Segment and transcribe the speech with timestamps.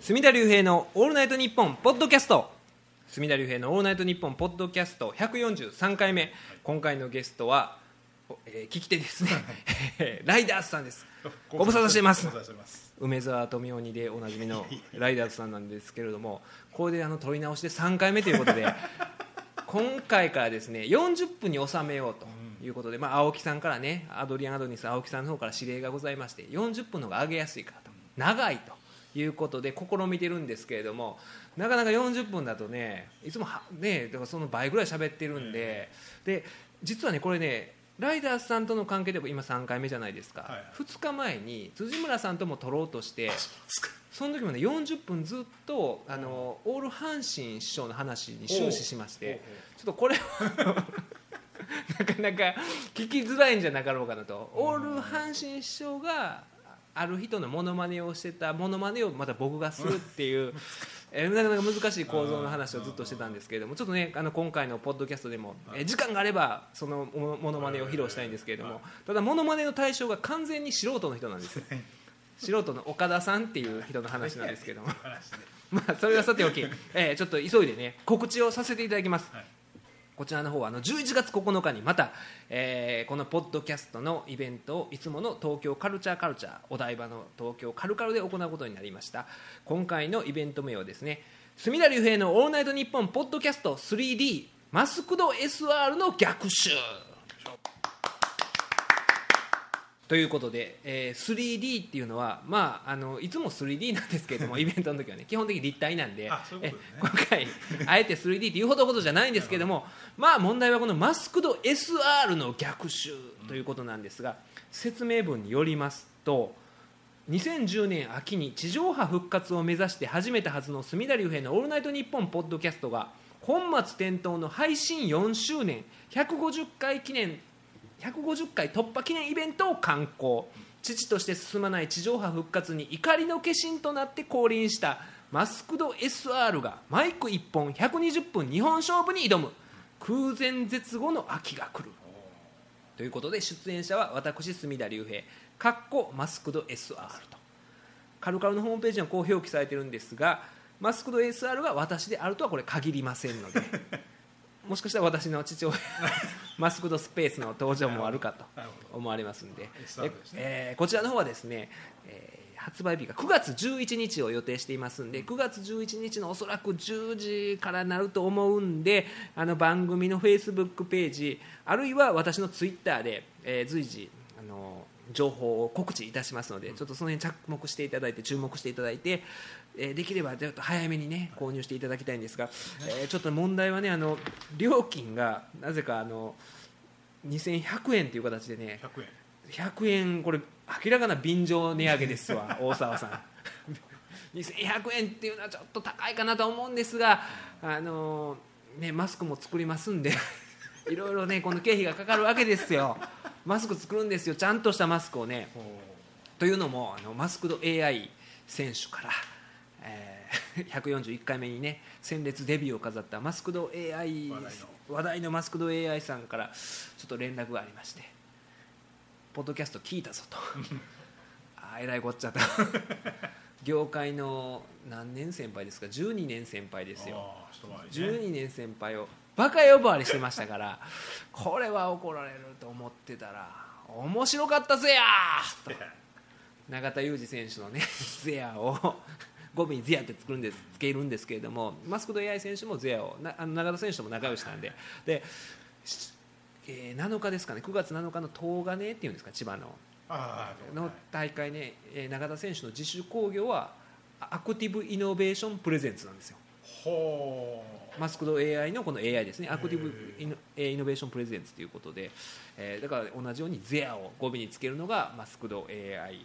[0.00, 2.50] 隅田隆平の「オールナイトニッポン」ポッドキャスト。
[3.08, 6.32] 隅田隆平の「オールナイトニッポン」ポッドキャスト143回目、
[6.62, 7.78] 今回のゲストは、
[8.28, 9.30] おえー聞き手ですね。
[10.24, 11.04] ライダースさんです。
[11.48, 12.28] ご無沙汰してます。
[13.00, 16.42] 梅沢富美鬼でおなじみのライダーズさんなんですけれども
[16.72, 18.66] これであの撮り直しで3回目ということで
[19.66, 22.26] 今回からですね40分に収めようと
[22.64, 27.90] いうことで、まあ、青木さんからねアドリアン・アドニス青木さんの方から指令がございまして40分の方が上げやすいからと。
[28.16, 28.77] 長いと
[29.20, 31.18] いうことで試みてるんですけれども
[31.56, 35.88] なかなか40分だとねいつもはねだからその倍ぐらい喋ってるんで
[36.24, 36.44] で
[36.82, 40.64] 実はねこれねライダースさんとの関係でも今3回目じゃないですか、はいはい。
[40.78, 43.30] 2日前に辻村さんとも撮ろうとして
[44.12, 49.42] その時もね40分ずっとあのオール阪神師匠の話に終始しまして
[49.76, 50.86] ちょっとこれは
[51.98, 52.60] なかなか
[52.94, 54.50] 聞きづらいんじゃなかろうかなと。
[54.54, 56.44] オール阪神師匠が
[57.00, 60.52] ある人のモノマネをしてたモノマネをまた僕がするっていう。
[61.10, 71.64] えーなかなか難しい構造の話をずっとしてたんですけれどもちょっとねあの今回のポッドキャストでも、えー時間があればそのモモノマネを披露したいんですけれどもただモノマネの対象が完全に素人の人なんですよ。
[72.36, 74.88] 素人の岡田さんっていう人の話なんですけども。
[75.72, 76.60] まあそれはさておき、
[76.92, 79.46] えーちょっと急いでね告知をさせていただきます、はい
[80.18, 82.10] こちらの方はあの11月9日にまた、
[82.50, 89.26] えーこのポッドキャストのイベントをいつもの東京カルチャーカルチャーお台場の東京カルカルで行うことになりました。
[89.64, 91.22] 今回のイベント名はですね
[91.56, 96.70] 隅田隆平の「オールナイトニッポン」ポッドキャスト 3D マスクド SR の逆襲。
[100.08, 107.48] ということで、えー 3D っていうのは、まあ、あのいつも 3D なんですけれども イベントの時はね基本的に立体なんであそういうことえ今回
[107.86, 113.14] あえて 3D っていうほどほどじゃないんですけれどもまあ問題はこのマスクド SR の逆襲
[113.46, 114.36] ということなんですが、
[114.70, 116.54] 説明文によりますと
[117.30, 123.10] 2010年秋に地上波復活を目指して始めたはずの隅田隆平の「オールナイトニッポン」ポッドキャストが
[123.42, 127.40] 本末転倒の配信4周年150回記念
[128.00, 130.48] 150回突破記念イベントを敢行
[130.82, 135.00] 父として進まない地上波復活に怒りの化身となって降臨した
[135.30, 139.50] マスクド SR がマイク1本120分日本勝負に挑む。
[140.00, 141.90] 空前絶後の秋が来る。
[142.96, 145.22] ということで出演者は私隅田隆平
[145.58, 146.96] かっこマスクド SR
[147.28, 147.36] と。
[148.20, 150.42] カルカルのホームページにはこう表記されてるんですが
[150.80, 153.60] マスクド SR が私であるとはこれ限りませんので。
[154.68, 155.74] もしかしたら私の父親
[156.58, 158.44] マスクドスペースの登場もあるかと
[158.92, 159.68] 思われますんで。
[160.32, 160.40] ね。
[160.40, 161.70] えーこちらの方はですね、
[162.06, 179.22] えー発売日が9月11日を予定していますんで9月11日のおそらく10時からなると思うんであの番組のフェイスブックページあるいは私のツイッターで、えー随時あの情報を告知いたしますのでちょっとその辺着目していただいて注目していただいて、
[179.80, 182.50] えーできればちょっと早めにね購入していただきたいんですが、
[183.00, 184.18] えーちょっと問題はねあの
[184.56, 186.34] 料金がなぜかあの
[187.26, 189.08] 2100円という形でね100円。
[189.50, 190.40] 100円これ
[190.84, 193.20] 明らかな便乗値上げですわ 大沢さん。
[194.36, 197.22] 2100円っていうのはちょっと高いかなと思うんですが
[197.62, 198.36] あの
[198.78, 200.12] ねマスクも作りますんで
[200.90, 202.98] いろいろねこの経費がかかるわけですよ。
[203.46, 204.34] マスク作るんですよ。
[204.34, 205.48] ちゃんとしたマスクをね。
[206.38, 208.10] というのもあのマスクド AI
[208.46, 209.37] 選手から、えー
[210.56, 214.30] 141回目にね鮮烈デビューを飾ったマスクド AI
[214.88, 215.30] 話題の。
[215.30, 218.02] マスクド AI さんからちょっと連絡がありまして
[219.32, 220.36] ポッドキャスト聞いたぞと。
[221.56, 222.40] あーえらいこっちゃと。
[223.64, 227.16] 業界の何年先輩ですか？12年先輩ですよ。
[227.16, 230.80] ああ一回りね12年先輩をバカ呼ばわりしてましたから
[231.32, 233.48] これは怒られると思ってたら
[233.86, 235.98] 面白かったぜやーと。
[236.68, 237.80] 永田裕二選手のね
[238.22, 239.00] ゼアを
[239.58, 244.72] 語尾にゼアって作るんですつけるんですけれどもマスクド AI 選手もゼアをなあの永田選手とも仲良しなんで。
[245.04, 245.22] で、
[245.84, 246.12] し
[246.66, 249.74] えー7日ですかね9月7日の東金っていうんですか千葉の。
[250.10, 253.72] ああの大会ね、えー永田選手の自主興行は
[254.20, 256.36] あアクティブイノベーションプレゼンツなんですよ。
[256.84, 257.64] ほ
[257.96, 258.00] う。
[258.00, 259.48] マスクド AI のこの AI ですね。
[259.48, 262.10] アクティブイノえーイノベーションプレゼンツということで、
[262.56, 266.20] えーだから同じようにゼアを語尾につけるのがマスクド AI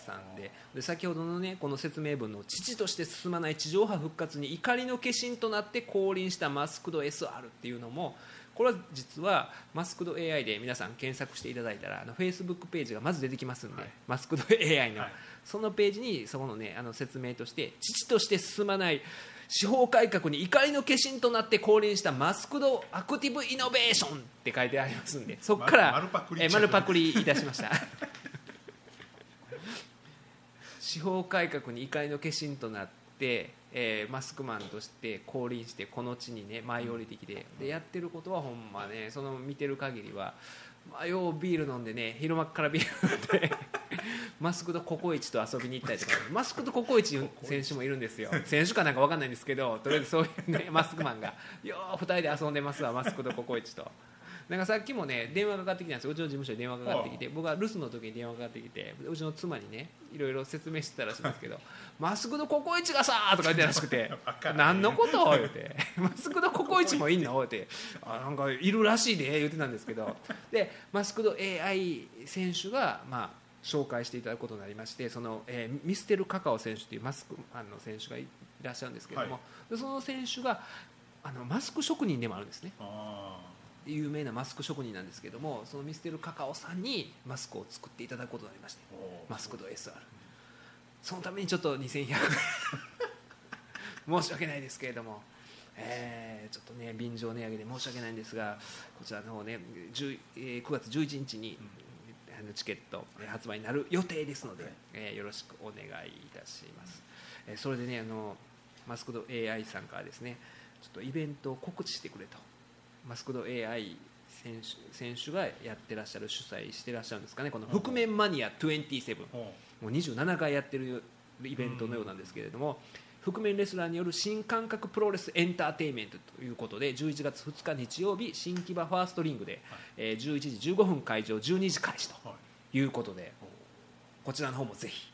[0.00, 7.30] さんでで先ほどのねこの説明文の父として進まない地上波復活に怒りの化身となって降臨したマスクド SR っ
[7.62, 8.16] ていうのも
[8.54, 13.90] これは実はマスクド AI で皆さん検索していただいたらあの Facebook ページがまず出てきますんで、はい。
[14.06, 15.12] マスクド AI の、はい。
[15.44, 19.00] そのページにそこのねあの説明として父として進まない
[19.48, 25.92] 司法改革に怒りの化身となって降臨したマスクドアクティブイノベーションって書いてありますんでそこから
[26.52, 27.70] 丸パクリいたしました
[30.90, 40.34] 司法改革に怒りの化身となって、えーマスクマンとして降臨してこの地にね舞い降りてきてでやってることはほんまねその見てる限りは、
[40.90, 43.56] まあ、ようビール飲んでね昼間っからビール飲んで
[44.40, 48.30] マスクとココイチと遊びに行ったりとかマスクとココイチ選手もいるんですよ。
[48.44, 53.88] 選手かなんか分かんないんですけどとりあえずそういうねマスクマンがよう2人で遊んでますわマスクとココイチと。
[54.50, 56.10] なんかさっきもね電話がかかってきたんですよ。
[56.10, 57.28] うちの事務所に電話がかかってきて。
[57.28, 58.94] 僕は留守の時に電話がかかってきて。
[59.08, 61.60] うちの妻にねいろいろ説明してたらしいんですけど
[62.00, 64.10] 「マスクのココイチがさ」とか言ってたらしくて
[64.56, 67.68] 「何のこと?」言うて「マスクのココイチもいんの?」って
[68.02, 70.16] 「あなんかいるらしいで」言ってたんですけど。
[70.50, 73.30] でマスクド AI 選手がまあ
[73.62, 78.26] 紹介していただくことになりましてその、えーミステルカカオ選手というマスクマンの選手がい
[78.62, 80.62] らっしゃるんですけれども、はでその選手が
[81.22, 82.72] あのマスク職人でもあるんですね。
[82.80, 83.38] あ
[83.92, 88.80] 有名なマスク職人なんですけどもそのミステルカカオさんにマスクを作っていただくことになりまして
[89.28, 89.92] マスクド SR
[91.02, 92.14] そのためにちょっと2100
[94.08, 95.22] 申し訳ないですけれども、
[95.76, 98.58] えーちょっとね便乗値上げで申し訳ないんですが
[98.98, 99.60] こちらの方ね
[99.92, 101.56] 10えー9月11日に、
[102.56, 107.02] チケットえー発売になる予定ですので、えーよろしくお願いいたします、
[107.46, 108.36] えーそれでねあの
[108.88, 110.38] マスクド AI さんからですね
[110.82, 112.36] ちょっとイベントを告知してくれと
[113.08, 113.96] マスクド AI
[114.42, 119.38] 選手選手がやってらっしゃる主催してらっしゃるんですかねこの覆面マニア27おー
[119.82, 121.02] もう27回やってる
[121.42, 122.78] イベントのようなんですけれども、
[123.22, 129.60] 覆面レスラーによる新感覚プロレスエンターテインメントということで11月2日日曜日新木場ファーストリングで、
[129.96, 132.34] えー11時15分会場12時開始とは
[132.72, 132.78] い。
[132.78, 133.32] いうことで
[134.24, 135.09] こちらの方もぜひ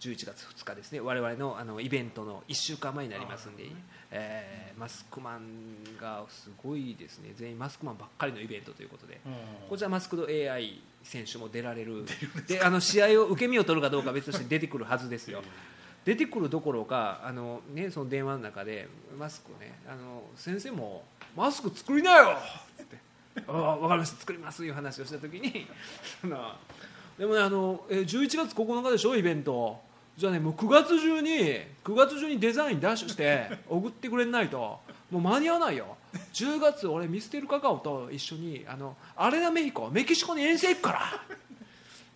[0.00, 1.00] 11月2日ですね。
[1.00, 3.64] 我々のあのイベントの1週間前になりますんで、
[4.10, 5.42] えーマスクマン
[6.00, 7.32] がすごいですね。
[7.36, 9.20] 全員マスクマンばっかりのイベントということで。
[9.26, 9.68] うん。
[9.68, 12.04] こちらマスクド AI 選手も出られる。
[12.48, 15.42] であの試合を受け身を取るかどうかは別として出てくるはずですよ。
[16.06, 18.88] 出てくるどころかあの、ね、その電話の中で
[19.18, 21.04] マスクをねあの先生も
[21.36, 22.38] マスク作りなよ！
[22.82, 22.96] って
[23.46, 24.20] ああ分かりました。
[24.20, 25.66] 作りますいう話をした時に
[27.18, 29.14] でもねあのえ11月9日でしょ？
[29.14, 29.78] イベント
[30.20, 31.30] じゃあねもう9月中に
[31.82, 34.78] 9月中にデザインダッシュして 送ってくれないと
[35.10, 35.96] もう間に合わないよ。
[36.34, 41.00] 10月俺ミステルカカオと一緒にあのアレナメヒコメキシコに遠征行くから。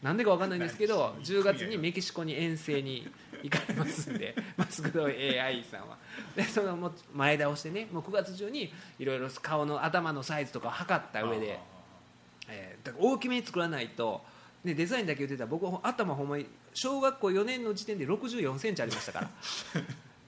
[0.03, 3.11] なんでか分かんないんですけど 10月にメキシコに遠征に
[3.43, 5.97] 行かれますんでマスクド AI さんは。
[6.37, 11.59] でそのもう前倒してねもう9月中にいろいろ顔の頭のサイズとかを測った上で
[12.49, 14.23] えー大きめに作らないと、
[14.65, 15.45] ね、デザインだけ言ってた。
[15.45, 19.31] ら僕頭ほんまに小学校4年の時点で6 4センチありましたから。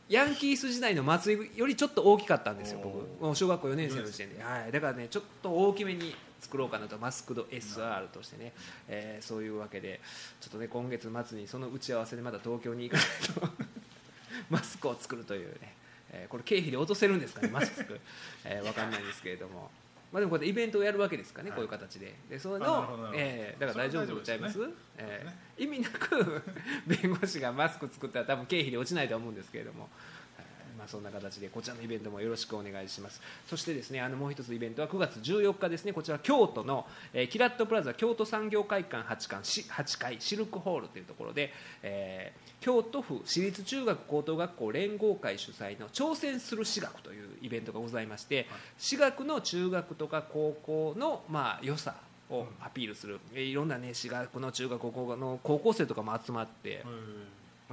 [0.09, 2.99] ヤンキース時代の松井よりちょっと大きかったんですよ僕。
[3.21, 6.97] もう小学校4年生の時点で、はい、だからねちょっと大きめに作ろうかなと。
[6.99, 8.53] マスクド SR としてね、
[8.87, 10.01] えーそういうわけで。
[10.41, 13.65] ちょっとね今月末にその打ち合わせでまた東京に行かないと。
[14.51, 15.75] マスクを作るというね、
[16.11, 17.99] えーこれ経費で落とせるんですかねマスク、
[18.45, 19.71] えー、分かんないんですけれども。
[20.17, 21.59] まあ、でもこうやってイベントをやるわけですからね、はい。
[21.59, 22.15] こういう形で。
[22.31, 24.59] でそのえーだから大丈夫とちゃいます？
[24.67, 24.73] ね。
[24.97, 26.43] えー意味なく
[26.87, 29.89] 弁護士がマスク作ったら多分経費で落ちないと思うんですけれども、
[30.87, 33.21] あ、そんな形でこちらのイベントもよろしくお願いします。
[33.47, 35.93] そしてですねあのもう一つイベントは9月14日ですね。
[35.93, 41.53] こちら京都の、えーキラットプラザ京都産業会館8階し8階シルクホールというところで、
[41.83, 48.47] えー京都府私立中学高等学校連合会主催の挑戦する私学というイベントがございまして、
[48.79, 51.95] 私学の中学とか高校のまあ良さ
[52.31, 56.89] をアピールする、えーいろんなね私学の中学高校の高校生とかも集まって、う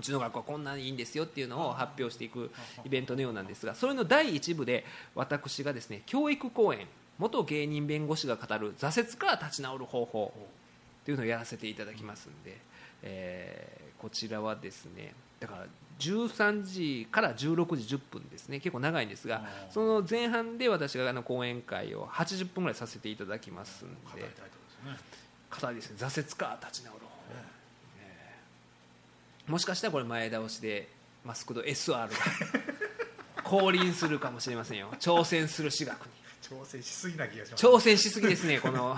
[0.01, 2.51] ちの学校はこんなにいいんですよっていうのを発表していく
[2.83, 4.85] イベントのようなんですがそれの第一部で
[5.15, 6.87] 私がですね教育講演
[7.19, 10.33] 元芸人弁護士が語る挫折から立ち直る方法
[11.05, 12.57] というのをやらせていただきますんで、
[13.03, 15.65] えーこちらはですねだから
[15.97, 24.33] 13時から16時10分ですね結構長いんですがその前半で私があの講演会を80分ぐらいさせていただきますんで語りたいで
[24.69, 24.97] すね。
[25.49, 27.05] 方ですね挫折から立ち直る
[29.47, 30.87] もしかしたらこれ前倒しで
[31.25, 32.09] マスクド SR が
[33.43, 34.89] 降臨するかもしれませんよ。
[34.99, 36.11] 挑戦する私学に。
[36.41, 37.65] 調整しすぎな気がします。
[37.65, 38.95] 挑戦しすぎですねこの。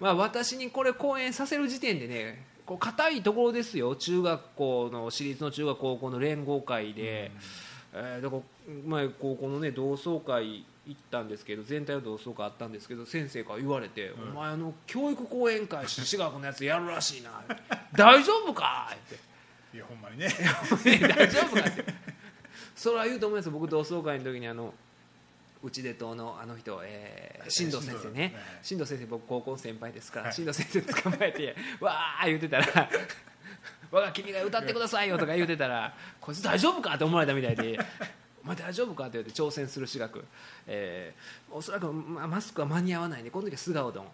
[0.00, 3.96] まあ私にこれ講演させる時点でねこう硬いところですよ。
[3.96, 7.30] 中学校の私立の中学高校の連合会で、
[7.92, 8.42] えーだから
[8.86, 17.30] 前高校のね同窓会行ったんですけど全体の同窓会あったんですけど先生から言われて「お前あの教育講演会私学のやつやるらしいな
[17.92, 19.18] 大丈夫か?」って。
[19.74, 20.28] いやほんまにね。
[21.08, 21.84] 大丈夫かって。
[22.74, 24.74] それは言うと思います僕同窓会の時にあの
[25.62, 28.34] 内出島のあの人、えー、新藤先生ね。
[28.62, 29.06] 新藤先生。
[29.06, 30.34] 僕高校の先輩ですから、はい。
[30.34, 32.66] 新藤先生捕まえてわー言ってたら
[33.92, 36.94] 我が君が歌ってくださいよとか言うてたらこいつ大丈夫か？
[36.94, 37.78] って思われたみたいで
[38.44, 39.06] お前大丈夫か？
[39.06, 40.24] って言って挑戦する私学、
[40.66, 44.06] えー、おそらく、まあ、マスクは間に合わないんでこの時は素顔でも、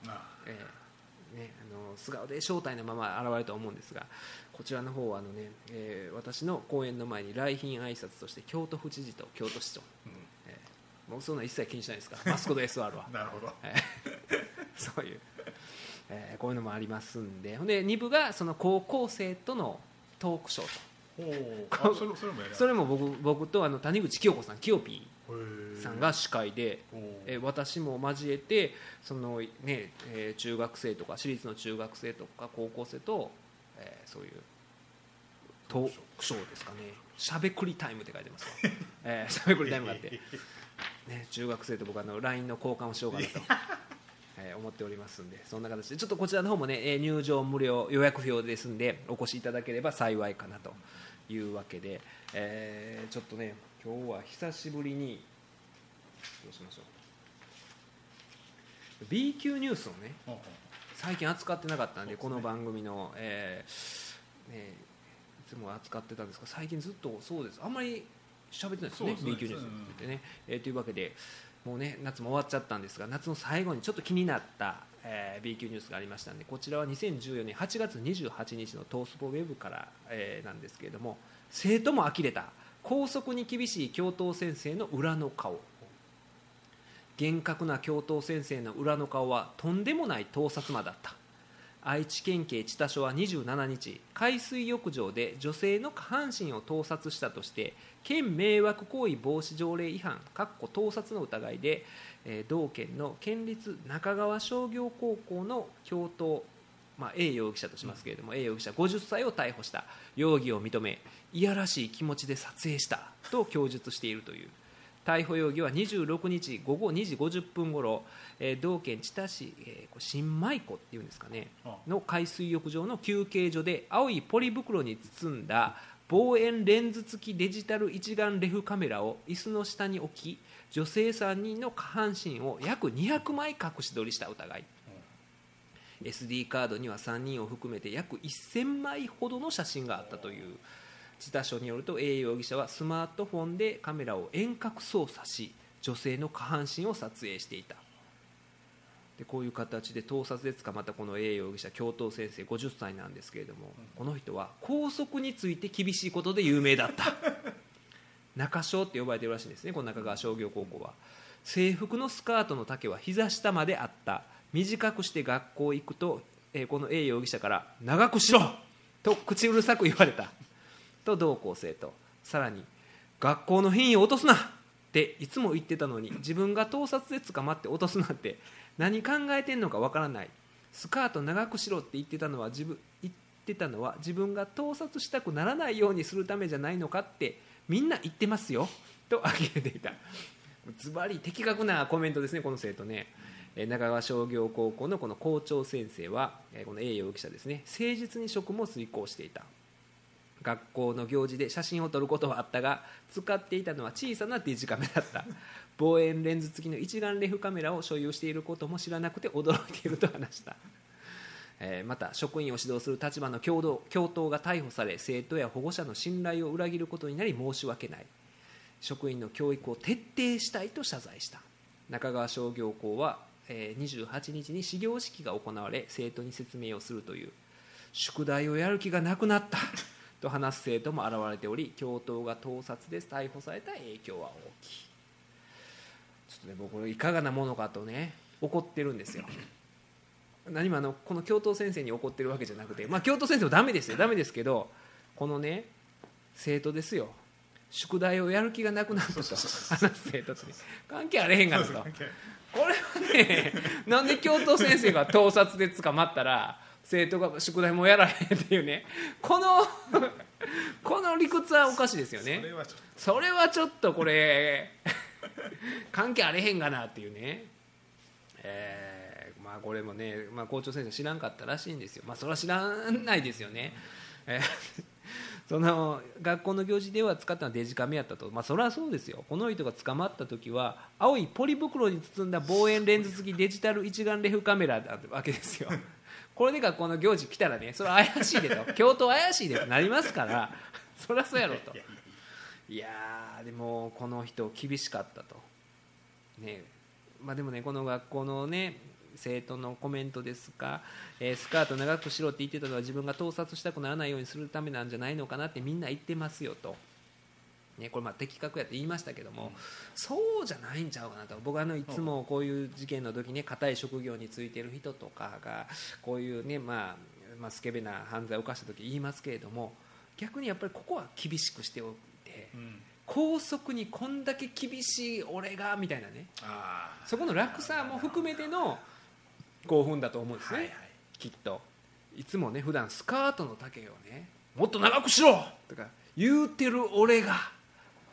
[0.47, 4.05] えーね、あの素顔で正体のまま現れると思うんですが
[4.53, 10.13] こちらの方はあのね、えー、私の講演の前に来賓挨拶として京都府知事と京都市長、うん。
[10.49, 13.07] えー、僕そんな一切気にしないですからマスコド SR は。
[13.15, 14.37] なるほど、えー、
[14.77, 15.21] そういう、
[16.11, 17.57] えー、こういうのもありますんで。
[17.57, 19.81] ほんで2部がその高校生との
[20.19, 20.81] トークショーと。
[20.81, 20.88] お
[21.19, 22.11] それ
[22.53, 26.79] それも僕僕とあの谷口清子さんキヨピーさんが司会で、
[27.27, 33.31] え私も交えてその、ねえー、中学生とか私立の中学生とか高校生と、
[33.79, 34.31] えー、そういう
[35.69, 36.79] トークショーですかね。
[37.17, 38.73] しゃべくりタイムって書いてますわ、
[39.05, 40.21] えー、しゃべくりタイムがあって、
[41.09, 43.41] ね、中学生と僕あの LINE の交換をしようかなと。
[44.41, 45.97] え思っておりますんでそんな形で。
[45.97, 50.73] ちょっとこちらの方もね、え入場無料予約表ですんでお越しいただければ幸いかなと
[51.29, 52.01] いうわけで、
[52.35, 53.55] えー、ちょっとね
[53.85, 55.21] 今日は久しぶりに
[56.45, 56.85] どうしましょう。
[59.09, 60.13] B 級ニュースをね
[60.97, 64.73] 最近扱ってなかったんでこの番組の、えーね、
[65.47, 67.61] いつも扱ってたんですが最近ずっとそうです。
[67.63, 68.05] あんまり
[68.51, 69.67] 喋ってないですね B 級ニュースっ
[69.99, 71.15] てね、えー、というわけで
[71.65, 81.17] もうね夏も終わっちゃったんですが夏の最後にちょっと気になった、えー、B 級ニュースがありましたのでこちらは2014年8月28日のトースポウェブから、えー、なんですけれども
[81.51, 82.47] 生徒も呆れた。
[82.83, 85.61] 校則に厳しい教頭先生の裏の顔。
[87.17, 91.15] 厳格な教頭先生の裏の顔はとんでもない盗撮魔だった。
[91.83, 97.73] 愛知県警知多署は27日海水浴場で女性の下半身を盗撮したとして
[98.09, 100.19] 県迷惑行為防止条例違反
[100.73, 101.85] 盗撮の疑いで、
[102.25, 106.43] えー、同県の県立中川商業高校の教頭、
[106.97, 109.85] まあ、A 容疑者としますけれども、うん、A 容疑者50歳を逮捕した
[110.17, 111.01] 容疑を認め
[111.35, 114.49] いやらしい気持ちで撮影したと供述しているという。
[115.05, 118.03] 逮捕容疑は26日午後2時50分ごろ、
[118.39, 121.49] えー、道県知多市、えー、新米湖っていうんですかね
[121.87, 125.77] の海水浴場の休憩所で青いポリ袋に包んだ
[126.09, 130.39] 望遠レンズ付きデジタル一眼レフカメラを椅子の下に置き
[130.71, 134.65] 女性3人の下半身を約200枚隠し撮りした疑い、
[136.01, 140.57] うん、SD カードには3人を含めて約1000枚ほどの写真があったという。
[141.19, 147.77] 知多署によると A 容疑者はスマートフォンでカメラを遠隔操作し女性の下半身を撮影していた。
[149.19, 157.17] でこういう形で盗撮で捕まったこの A 容疑者教頭先生50歳なんですけれども、この人は校則について厳しいことで有名だった。
[158.37, 160.93] 中小って呼ばれてるらしいんですねこの中川商業高校は。
[161.43, 164.23] 制服のスカートの丈は膝下まであった。
[164.53, 166.23] 短くして学校行くと、
[166.53, 168.41] えー、この A 容疑者から「長くしろ!」
[169.03, 170.31] と口うるさく言われた。
[171.05, 171.93] と同校生と。
[172.23, 172.65] さらに
[173.19, 174.35] 「学校の品位を落とすな!」
[174.89, 178.39] っていつも言ってたのに自分が盗撮で捕まって落とすなんて
[178.79, 180.31] 何考えてんのかわからない。
[180.73, 188.69] スカート長くしろって言ってたのは自分言ってたのは自分が盗撮したくならないようにするためじゃないのかってみんな言ってますよ。
[189.09, 189.93] と呆れていた。
[190.79, 193.07] ズバリ的確なコメントですねこの生徒ね。
[193.57, 197.65] 中川商業高校のこの校長先生はこの A 容疑者ですね。
[197.67, 199.43] 誠実に職務を遂行していた。
[200.43, 205.25] 学校の行事で写真を撮ることはあったが使っていたのは小さなデジカメだった。
[205.79, 210.57] 望遠レンズ付きの一眼レフカメラを所有していることも知らなくて驚いていると話した、
[211.61, 218.07] え、また職員を指導する立場の教教頭が逮捕され生徒や保護者の信頼を裏切ることになり申し訳ない。
[218.81, 221.41] 職員の教育を徹底したいと謝罪した。
[221.91, 227.31] 中川商業校は、えー、28日に始業式が行われ生徒に説明をするという。
[227.93, 229.59] 宿題をやる気がなくなった。
[230.21, 234.33] と話す生徒も現れており教頭が盗撮で逮捕された影響は大
[234.63, 234.71] きい。
[236.29, 239.25] ちょっとね僕いかがなものかとね怒ってるんですよ。
[240.51, 243.97] 何もあのこの教頭先生に怒ってるわけじゃなくてまあ教頭先生もダメですよ。
[243.97, 244.71] ダメですけど
[245.15, 245.65] このね
[246.35, 247.09] 生徒ですよ。
[247.71, 249.23] 宿題をやる気がなくなったと。
[249.23, 249.75] 話す
[250.11, 250.43] 生徒と
[250.89, 251.73] 関係あれへんがなと。
[251.73, 251.81] こ
[252.67, 253.53] れはね
[253.87, 256.59] なんで教頭先生が盗撮で捕まったら
[256.91, 258.83] 生徒が宿題もやらへんっていうね。
[259.21, 259.47] この
[260.83, 262.43] この理屈はおかしいですよね。
[262.97, 264.71] それはちょっとこれ
[265.93, 267.45] 関係あれへんがなっていうね。
[268.43, 272.05] えー、まあこれもね、まあ、校長先生知らんかったらしいんですよ。
[272.07, 273.75] まあそれは知らないですよね、
[274.27, 274.99] えー
[275.49, 279.25] その学校の行事では使ったのはデジカメやったと、まあ、それはそうですよ。
[279.31, 285.71] この人が捕まった時は青いポリ袋に包んだ望遠レンズ付きデジタル一眼レフカメラだわけですよ。
[286.39, 290.49] これで学校の行事来たらねそれは怪しいでと 教頭怪しいでとなりますから。
[290.97, 291.75] そりゃそうやろと。
[292.69, 295.37] いやでもこの人厳しかったと。
[296.39, 296.63] ね。
[297.21, 298.79] まあでもねこの学校のね
[299.17, 300.81] 生徒のコメントですか、
[301.19, 306.77] えー、スカート長くしろって言ってたのは自分が盗撮したくならないようにするためなんじゃないのかなってみんな言ってますよと。
[307.79, 309.51] ね、これまあ的確やって言いましたけども、うん、
[309.95, 311.39] そうじゃないんちゃうかなと。
[311.43, 315.67] 僕はあのいつもこういう事件の時ね固い職業についてる人とかが
[316.03, 316.97] こういうね、まあ、
[317.39, 319.73] まあスケベな犯罪を犯した時言いますけれども
[320.17, 321.95] 逆にやっぱりここは厳しくしておい
[322.25, 326.27] て、うん、校則にこんだけ厳しい俺がみたいなね。
[327.07, 328.79] そこの落差も含めての
[329.67, 330.77] 興奮だと思うんですね、はいはい、
[331.19, 331.61] きっと。
[332.17, 335.45] いつもね普段スカートの丈をねもっと長くしろ。
[335.69, 337.53] とか言うてる俺が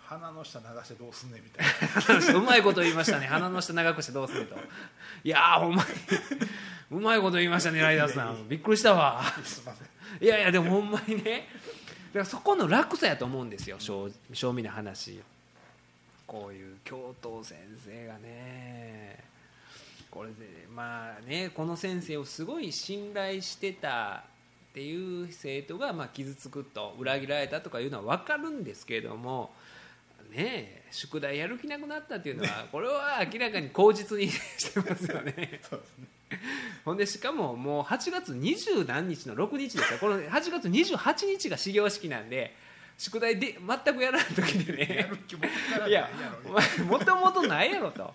[0.08, 1.66] 鼻の下流してどうすんねんみたい
[2.20, 2.34] な。
[2.38, 3.26] うまいこと言いましたね。
[3.26, 4.56] 鼻の下長くしてどうすんねんと。
[5.24, 5.90] いやほんまに。
[6.92, 8.48] うまいこと言いましたねライダーさん。
[8.48, 9.24] びっくりしたわ。
[10.22, 11.48] いやいやでもほんまにね。
[12.14, 15.22] だからそこの落差やと思うんですよ正正味な話。
[16.28, 19.24] こういう教頭先生がね。
[20.12, 24.24] これでまあねこの先生をすごい信頼してた
[24.72, 29.52] っていう生徒がまあ傷つくと裏切られたとかいうのは分かるんですけれども
[30.36, 35.60] ね宿題やる気なくなったっていうのはこれは明らかに口実にしてますよね。
[35.68, 36.08] そうですね。
[36.84, 42.56] ほんでしかももう8月二十何日の6日ですかこの8月28日が始業式なんで
[42.98, 45.10] 宿題で全くやらない時でね。
[45.88, 46.10] いや
[46.88, 48.13] もともとないやろと。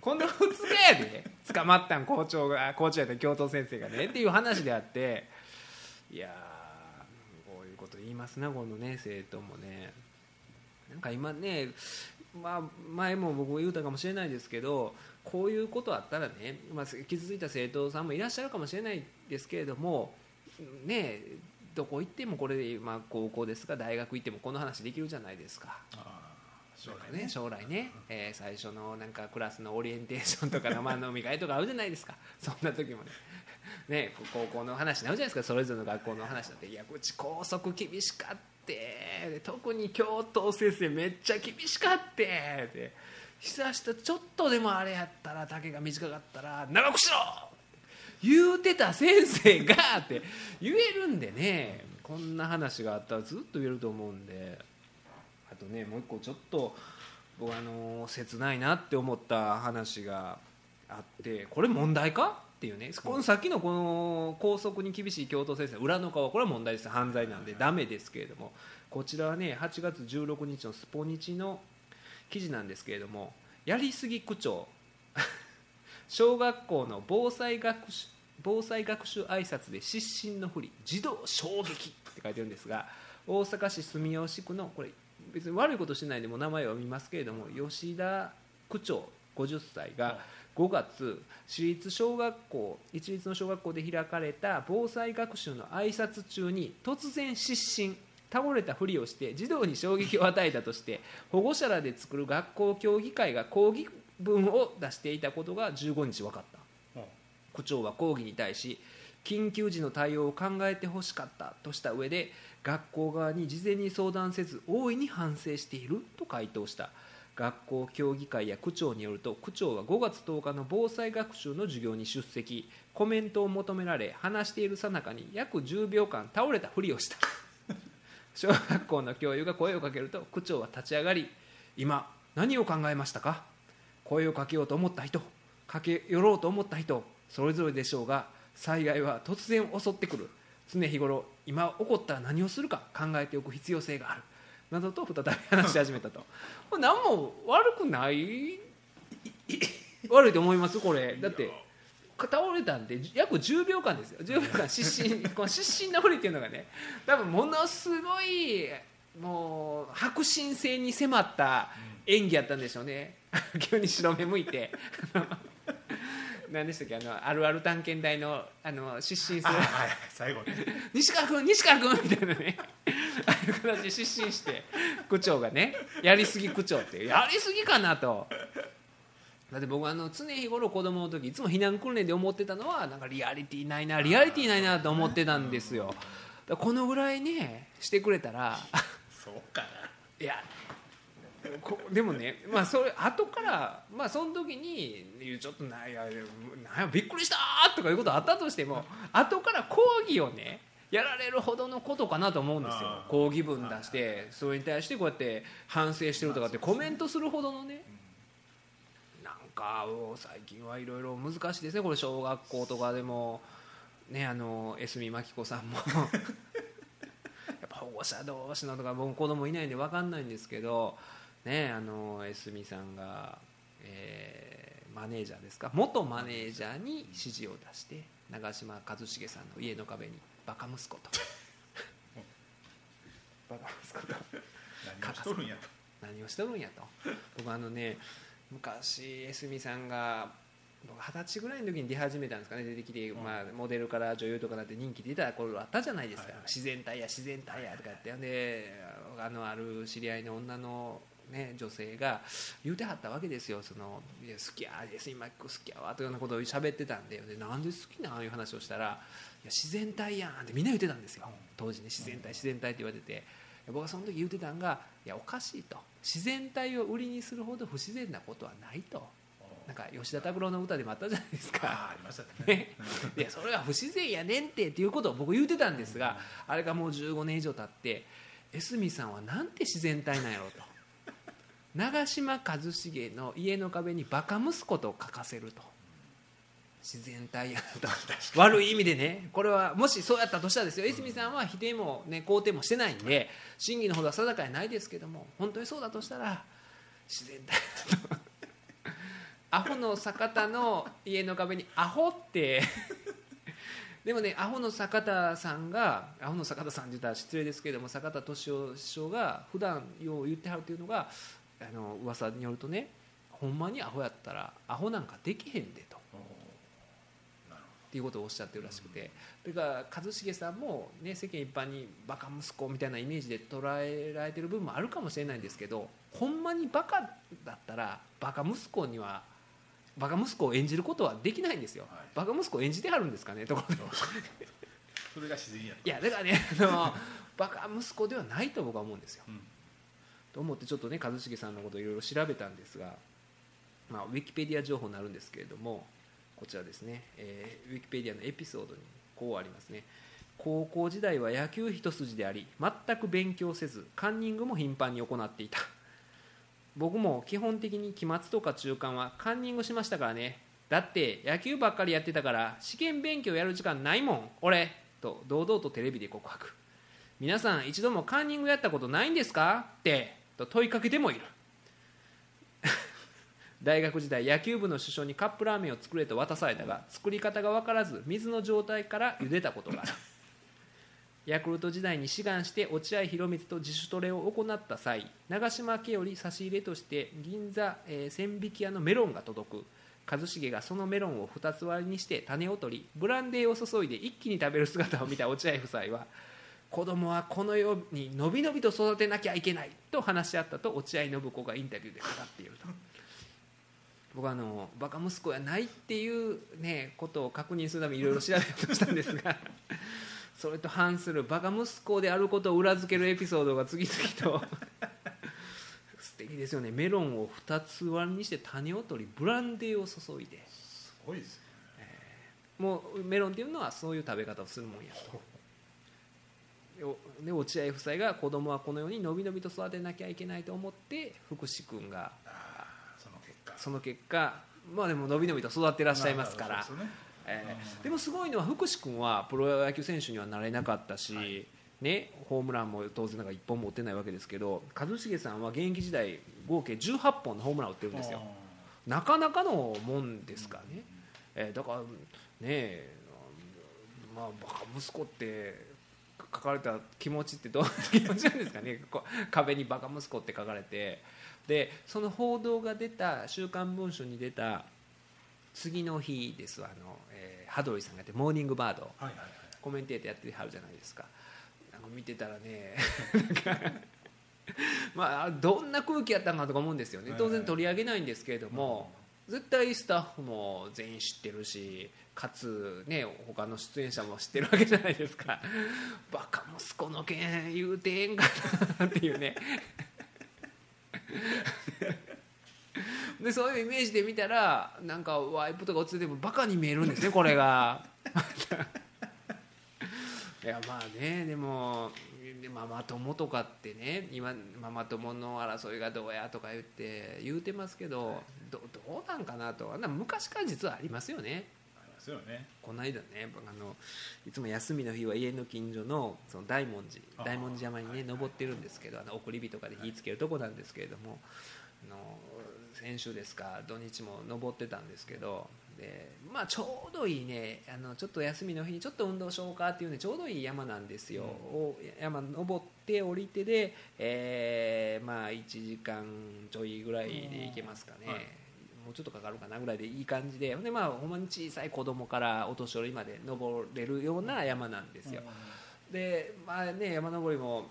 [0.00, 5.28] この2日やで捕まったん校長が校長やった教頭先生がねっていう話であって
[6.10, 6.34] いや
[7.46, 9.92] こういうこと言いますなこのね生徒もね
[10.90, 11.68] なんか今ね
[12.42, 14.94] まあ前も僕も言うたかもしれないですけど
[15.24, 20.14] こういうことあったらね、まあ、傷ついた生徒さんもいらっしゃるかもしれないですけれども
[20.84, 21.22] ね
[21.74, 25.78] どこ行ってもこれ、まあ、高校ですか大学行ってもこの話できるじゃないですか。
[26.76, 32.16] 将来ね将来ね、えー、最初のなんかクラスのオリエンテーションとか生 飲み会とかあるじゃないですか。
[32.38, 33.10] そんな時もね。
[33.88, 35.42] ね高校の話になるじゃないですか。
[35.42, 36.66] それぞれの学校の話だって。
[36.66, 42.92] いやうち校則厳しかって特に教頭先生めっちゃ厳しかってって
[43.38, 47.48] 久しとちょっとでもあれやったら丈が短かったら長くしろ!
[48.22, 50.22] 言うてた先生が って
[50.60, 51.84] 言えるんでね。
[52.02, 54.58] こんな話があったらずっと言えると思うんで。
[55.50, 56.76] あとねもう一個ちょっと
[57.38, 60.38] 僕あの切ないなって思った話が
[60.88, 62.42] あってこれ問題か?
[62.60, 66.90] っていうねこのさっきのこの校則に厳しい教頭先生裏の顔これは問題です。
[66.90, 68.52] 犯罪なんでダメですけれども
[68.90, 71.58] こちらはね8月16日のスポニチの
[72.28, 73.32] 記事なんですけれども
[73.64, 74.68] やりすぎ区長
[76.10, 78.08] 小学校の防災学習
[78.42, 82.88] 防災学習挨拶で失神のふり児童衝撃って書いてるんですが
[83.26, 84.90] 大阪市住吉区のこれ
[85.32, 88.34] 別に悪いことしてないでも名前を見ますけれども吉田
[88.68, 90.18] 区長50歳が
[90.56, 97.96] 5月私立小学校一律の小学校で開かれた防災学習の挨拶中に突然失神
[98.30, 101.00] 倒れたふりをして児童に衝撃を与えたとして
[101.32, 103.88] 保護者らで作る学校協議会が抗議
[104.20, 106.60] 文を出していたことが15日分かった。
[107.52, 108.78] 区長は抗議に対し
[109.24, 112.32] 緊急時の対応を考えてほしかったとした上で
[112.62, 116.90] 学校側に事前に相談せず大いに反省していると回答した
[117.40, 122.68] 学校協議会や区長によると区長は5月10日の防災学習の授業に出席。
[122.92, 127.16] コメントを求められ話しているさなかに約10秒間倒れたふりをした。
[128.36, 131.30] 小学校の教諭が声をかけると区長は立ち上がり
[131.78, 133.42] 今何を考えましたか？
[134.04, 135.22] 声をかけようと思った人
[135.66, 140.28] 駆け寄ろうと思った人それぞれでしょうが災害は突然襲ってくる。
[140.70, 144.22] 常日頃今起こったら何をするか考えておく必要性がある
[144.70, 146.24] などと再び話し始めたと。
[146.78, 148.60] 何も悪くない？
[150.08, 150.78] 悪いと思います？
[150.80, 151.16] これ。
[151.16, 151.50] だって
[152.18, 154.20] 倒れたんで約10秒間ですよ。
[154.24, 156.66] 10秒間 失神この失神のふりっていうのがね
[157.06, 158.68] 多分ものすごい
[159.20, 161.70] もう迫真性に迫った
[162.06, 163.16] 演技やったんでしょうね。
[163.58, 164.70] 急に白目向いて。
[166.50, 166.96] 何でしたっけ？
[166.96, 170.42] あのあるある探検隊のあの失神する、はい、最後
[170.92, 172.58] 西川君西川君みたいなね
[173.26, 174.64] ああいう形で失神して
[175.08, 178.26] 区長がねやりすぎ区長ってやりすぎかなと。
[179.50, 185.92] だって僕あの常日頃子供の時いつも避難訓練で思ってたのはなんかリアリティないなリアリティないなと思ってたんですよ。
[186.48, 188.58] このぐらいねしてくれたら
[189.10, 189.68] そうかな。
[190.20, 190.34] いや
[191.62, 196.10] こでもね、まあ、それ後から、まあ、その時にちょっとなんやなん
[196.82, 200.60] やびっくりしたーとかいうことあったとしても後から抗議をね
[200.90, 203.04] やられるほどのことかなと思うんですよ。
[203.08, 207.82] 抗議文出してそれに対してこうやって反省してるとかってコメントするほどのね
[209.22, 213.40] なんか最近はいろいろ難しいですねこれ小学校とかでも。
[214.08, 215.76] ねあの江角真紀子さんも。
[217.46, 220.98] やっぱ保護者同士のとか僕子供いないんで分かんないんですけど
[221.44, 223.38] ねあの江角さんが、
[223.84, 225.70] えーマネージャーですか？
[225.72, 230.18] 元マネージャーに指示を出して長嶋一茂さんの家の壁に
[230.50, 231.10] 「バカ息子」と
[233.48, 234.14] 「バカ息子」と。
[235.00, 235.68] 何をしとるんやと。
[236.02, 236.88] 何をしとるんやと。
[237.36, 237.98] 僕あのね
[238.50, 240.32] 昔江角さんが
[240.84, 248.26] 僕二十歳ぐらいの時に出始めたんですかね出てきて、まあ、モデルから女優とかなって人気出た頃あったじゃないですか、自然体や自然体やとか言って。
[248.26, 248.82] で
[249.18, 252.20] あのある知り合いの女の、ね、女性が
[252.64, 253.62] 言うてはったわけですよ。
[253.62, 257.18] そのいや好きや江角真紀子好きやわというようなことを喋ってたんで。
[257.18, 258.96] でなんで好きなんいう話をしたらいや
[259.44, 261.28] 自然体やんってみんな言ってたんですよ。
[261.56, 263.24] 当時ね自然体自然体って言われてて。
[263.66, 265.76] 僕はその時言ってたんがいやおかしいと。
[266.02, 269.06] 自然体を売りにするほど不自然なことはないと。
[269.66, 271.90] なんか吉田拓郎の歌でもあったじゃないですか。
[271.90, 272.28] ありましたね。
[272.56, 272.74] ね。
[273.16, 278.04] いやそれは不自然やねんってっていうことを僕言うてたんですがあれがもう15年以上経って
[278.52, 280.60] 江角さんはなんて自然体なんやろうと
[281.74, 285.62] 長嶋一茂の家の壁にバカ息子と書かせると。
[286.82, 289.28] 自然体やなと悪い意味でね。
[289.32, 290.86] これはもしそうやったとしたらですよ。
[290.86, 293.28] 江角さんは否定も、ね、肯定もしてないんで
[293.58, 296.42] 真偽のほどは定かにないですけども本当にそうだとしたら
[297.06, 297.54] 自然体
[297.90, 298.30] だと。
[299.52, 302.62] アホの坂田の家の壁に「アホ」って。
[304.04, 311.10] でもねアホの坂田さんがアホの坂田さんって言ったら失礼ですけども坂田敏夫師匠が普段よう言ってはるっていうのが
[311.60, 312.90] あの噂によるとね
[313.30, 315.98] ほんまにアホやったらアホなんかできへんでと。
[317.90, 319.10] っていうことをおっしゃってるらしくて。
[319.48, 327.00] だから一茂さんも、ね、世間一般にバカ息子みたいなイメージで捉えられてる部分もあるかもしれないんですけどほんまにバカ
[327.44, 329.22] だったらバカ息子には
[329.98, 332.00] バカ息子を演じることはできないんですよ、はい。
[332.14, 333.82] バカ息子を演じてはるんですかねところで。
[335.12, 335.80] それが自然やと。
[335.84, 336.94] いやだからねあの
[337.36, 339.24] バカ息子ではないと僕は思うんですよ。
[339.26, 339.40] うん
[340.32, 342.94] と思ってちょっとね一茂さんのことをいろいろ調べたんですが、
[343.90, 345.86] まあ、ウィキペディア情報になるんですけれども
[346.36, 348.80] こちらですね、えーウィキペディアのエピソードに
[349.14, 349.84] こうありますね。
[350.38, 355.58] 高校時代は野球一筋であり全く勉強せずカンニングも頻繁に行っていた。
[356.76, 360.38] 僕も基本的に期末とか中間はカンニングしましたからね。
[360.70, 364.30] だって野球ばっかりやってたから試験勉強やる時間ないもん。
[364.40, 364.70] 俺
[365.02, 366.54] と堂々とテレビで告白。
[367.18, 369.66] 皆さん一度もカンニングやったことないんですか？
[369.80, 370.19] って。
[370.40, 371.20] と問いかけてもいる。
[373.62, 379.92] 大学時代野球部の主将にカップラーメンを作れと渡されたが作り方が分からず水の状態から茹でたことがある。
[381.26, 389.64] ヤクルト時代に志願して落合博満と自主トレを行った際長嶋家より差し入れとして銀座、えー千匹屋のメロンが届く。
[390.06, 396.06] 一茂がそのメロンを2つ割りにして種を取りブランデーを注いで一気に食べる姿を見た落合夫妻は
[396.70, 402.68] 子供はこのようにのびのびと育てなきゃいけないと話し合ったと落合信子がインタビューで語っていると。
[404.14, 409.36] 僕はあのバカ息子やないっていう、ね、ことを確認するためにいろいろ調べようとしたんですが
[410.36, 414.44] それと反するバカ息子であることを裏付けるエピソードが次々と。
[415.98, 416.70] 素敵ですよね。
[416.70, 420.46] メロンを2つ割りにして種を取りブランデーを注いで。
[420.48, 421.50] すごいですよ
[422.60, 425.20] もうメロンっていうのはそういう食べ方をするもんやと
[427.22, 432.12] で落合夫妻が子供はこのようにのびのびと育てなきゃいけないと思って福士君が
[432.98, 433.54] その結果。
[433.56, 434.34] その結果
[434.74, 436.66] まあでものびのびと育ってらっしゃいますから。
[437.26, 441.46] えーでもすごいのは福士君はプロ野球選手にはなれなかったし、
[441.80, 448.20] ね、ホームランも当然なんか1本も打ってないわけですけど一茂さんは現役時代合計18本のホームランを打ってるんですよ。
[448.86, 450.82] なかなかのもんですからね、
[451.36, 451.84] えーだからね
[452.40, 452.96] え
[454.16, 455.54] まあバカ息子って
[456.34, 457.66] 書かれた気持ちってどうい
[457.98, 458.82] う気持ちなんですかね。
[458.90, 461.02] こう壁に「バカ息子」って書かれて。
[461.46, 464.64] でその報道が出た「週刊文春」に出た
[465.52, 466.70] 次の日ですわ。
[466.70, 469.28] あの、えー、羽鳥さんがやって「モーニングバード」はいはいはい。
[469.60, 471.04] コメンテーターやってはるじゃないですか。
[471.72, 472.76] なんか見てたらね
[474.94, 477.14] まあどんな空気やったんかとか思うんですよね。
[477.16, 478.92] 当然取り上げないんですけれども
[479.28, 485.40] 絶対スタッフも全員知ってるしかつね他の出演者も知ってるわけじゃないですか。
[486.12, 488.24] バカ息子の件言うてええんか
[488.78, 489.34] なっていうね。
[493.18, 497.86] でそういうイメージで見たらなんかワイプとか落ちてもバカに見えるんですねこれが。
[500.44, 501.90] いやまあねでも
[502.52, 509.78] ママ友とかってね今ママ友の争いがどうやとか言って言うてますけどどどうなんかなと。
[509.78, 511.59] な昔から実はありますよね。
[512.00, 512.46] ありますよね。
[512.62, 513.76] この間ねあの
[514.26, 521.18] いつも休みの日は家の近所のその大文字大文字山にね登ってるんですけどあの送り火とかで火つけるとこなんですけれども、
[521.86, 521.96] あの
[522.74, 536.04] 先週ですか土日も登ってたんですけどでまあちょうどいいねあのちょっと休みの日にちょっと運動しようかっていうねちょうどいい山なんですよ、お山登って降りてで、えーまあ1時間
[536.50, 538.39] ちょいぐらいで行けますかね、はい
[538.90, 540.52] もうちょっとかかるかなぐらいでいい感じで。
[540.52, 545.22] ほんでまあほんまに小さい子供からお年寄りまで登れるような山なんですよ、
[545.92, 547.66] でまあね山登りも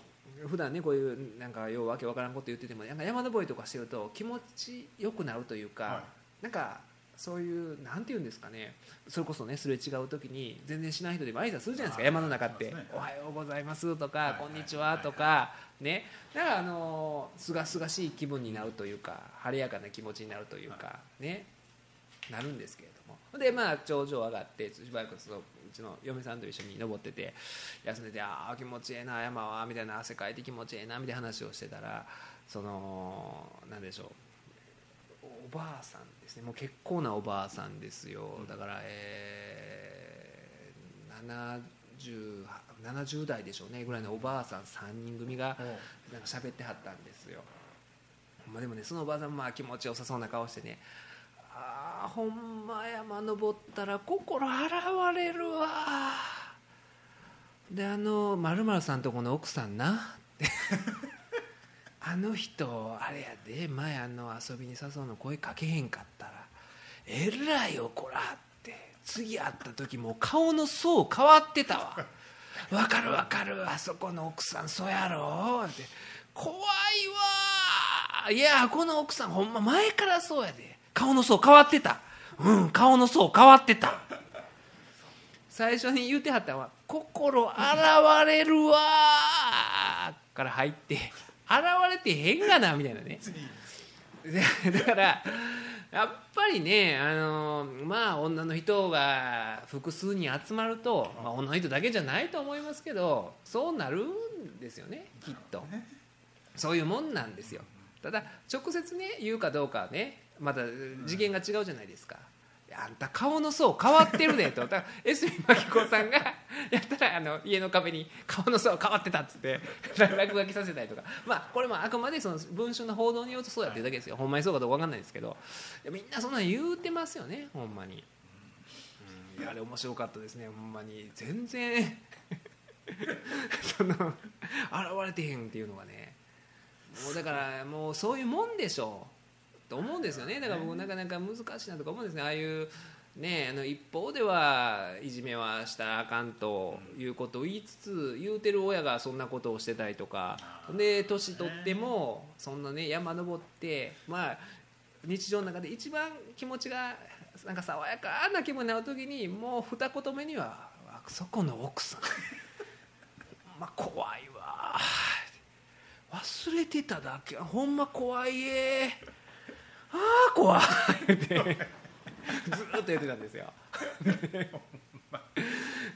[0.46, 6.02] 普段ねこういうなんかようわけわからんこと言っててもなんか山登りとかしてると気持ちよくなるというか、は
[6.40, 6.80] なんか
[7.20, 8.74] そういうなんていうんですかね。
[9.06, 12.02] それこそねすれ違う時に全然しない人でも挨拶するじゃないですか。
[12.02, 12.72] あ山の中って。
[12.72, 16.06] ね「おはようございます」とかはい「こんにちは」とかね。
[16.32, 21.44] だからあのすがすがしい気分になるというか晴れやかな気持ちになるというかね。
[22.30, 23.38] なるんですけれども。
[23.38, 25.42] でまあ頂上上がってしばらくそのう
[25.74, 27.34] ちの嫁さんと一緒に登ってて
[27.84, 32.06] 休んでて「ああ気持ちええな山は」みたいな汗かいて気持ちええなみたいな話をしてたら
[32.48, 34.29] そのなんでしょう
[35.52, 36.42] おばあさんですね。
[36.42, 38.40] もう結構なおばあさんですよ。
[38.48, 42.46] だからえー、70,
[42.84, 45.56] 70代でしょうねぐらいのおばあさん3人組が
[46.12, 47.40] なんか喋ってはったんですよ、
[48.52, 50.78] まあ、でもねそのおばあさんまあ気持ちよさそうな顔してね
[51.52, 55.68] ああほんま山登ったら心洗われるわ
[57.70, 60.46] であのさんとこの奥さんなって
[62.02, 66.32] あの人あれやで前あの遊びに誘うの声かけへんかったら
[67.06, 68.22] えらい怒らっ
[68.62, 71.96] て次会った時もう顔の層変わってたわ。
[72.70, 75.64] わかるわかるあそこの奥さんそうやろ？
[75.66, 75.84] って
[76.34, 76.58] 怖い
[78.26, 80.78] わいやこの奥さんほんま前からそうやで。
[80.94, 82.00] 顔の層変わってた。
[82.38, 83.98] うん顔の層変わってた。
[85.48, 91.12] 最初に言うてはったのは「心洗われるわ」から入って
[91.88, 93.18] 「れてへんがな」みたいなね。
[94.72, 95.24] だから
[95.90, 105.06] やっぱりねあのまあ女の人が複数に集まると、まあ、女の人だけじゃないと思いますけどそうなるんですよね。
[105.24, 105.64] きっと。
[106.54, 107.62] そういうもんなんですよ。
[108.02, 110.62] ただ直接ね言うかどうかはねまた
[111.06, 112.16] 次元が違うじゃないですか、
[112.74, 114.62] あんた顔の層変わってるねと。
[114.62, 116.18] だから江角真紀子さんが
[116.70, 119.60] やったらあの家の壁に顔の層変わってたっつって
[119.98, 121.02] 落書きさせたりとか。
[121.26, 123.78] まあこれもあくまでその文春の報道によるとそうやって。
[123.78, 125.36] るだけですよほんまにそうかどうか分かんないですけど。
[125.90, 128.04] みんなそんなの言うてますよねほんまに、
[129.36, 131.10] うん、いやあれ面白かったですねほんまに。
[131.14, 131.98] 全然。
[133.76, 134.14] その現
[135.06, 136.14] れてへんっていうのがね。
[137.04, 139.19] もうだからもうそういうもんでしょう
[139.70, 140.40] と思うんですよね。
[140.40, 142.22] だから僕なかなか難しいなとか思うんですね。
[142.22, 142.68] ああいう
[143.16, 150.36] ねあの一方ではいじめはしたらあかんということを言いつつ言うてる親がそんなことをしてたりとか
[150.76, 154.38] で年取ってもそんなね山登ってまあ
[155.04, 156.96] 日常の中で一番気持ちが
[157.46, 162.00] なんか爽やかな気分になる時にもう二言目には「あそこの奥さん。
[163.58, 164.76] まあ怖いわ。
[166.12, 167.36] 忘れてただけ。
[167.36, 168.90] ほんま怖いえ
[169.92, 169.96] あ
[170.30, 170.60] あ怖
[171.08, 171.12] い。
[171.12, 173.52] ってずーっと言ってたんですよ。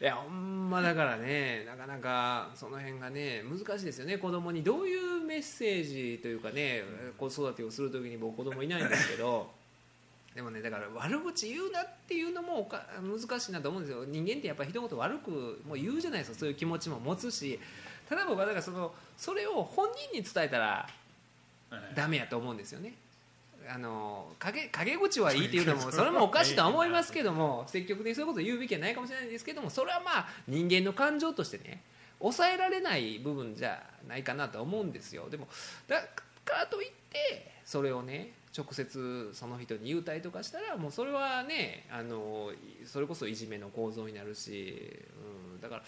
[0.01, 4.19] いやほんまだからねなかなかその辺がね難しいですよね。
[4.19, 6.83] 子供にどういうメッセージというかね
[7.17, 9.51] 子育てをする時に僕子供いないんですけど。
[10.35, 14.05] でもねだから悪口言うなっていうのもおか難しいなと思うんですよ。
[14.05, 16.39] 人間ってやっぱり人のこと悪くもう言うじゃないですか。
[16.39, 17.61] そういう気持ちも持つし。
[18.09, 20.89] ただ僕はだからそのそれを本人に伝えたら
[21.95, 22.95] ダメやと思うんですよね
[23.69, 31.83] あの陰陰口はいいっていうのもそれもおかしいとは思いますけども積極的にそういうことを言うべきはないかもしれないですけどもそれはまあ人間の感情としてね
[32.19, 35.29] 抑えられない部分じゃないかなと思うんですよ。
[35.31, 35.49] でも
[35.89, 36.01] だ
[36.45, 42.53] からといってそれをね直接その人に言うたりとかしたらもうそれはねあの
[42.87, 44.93] それこそいじめの構造になるし、
[45.55, 45.83] うん、だから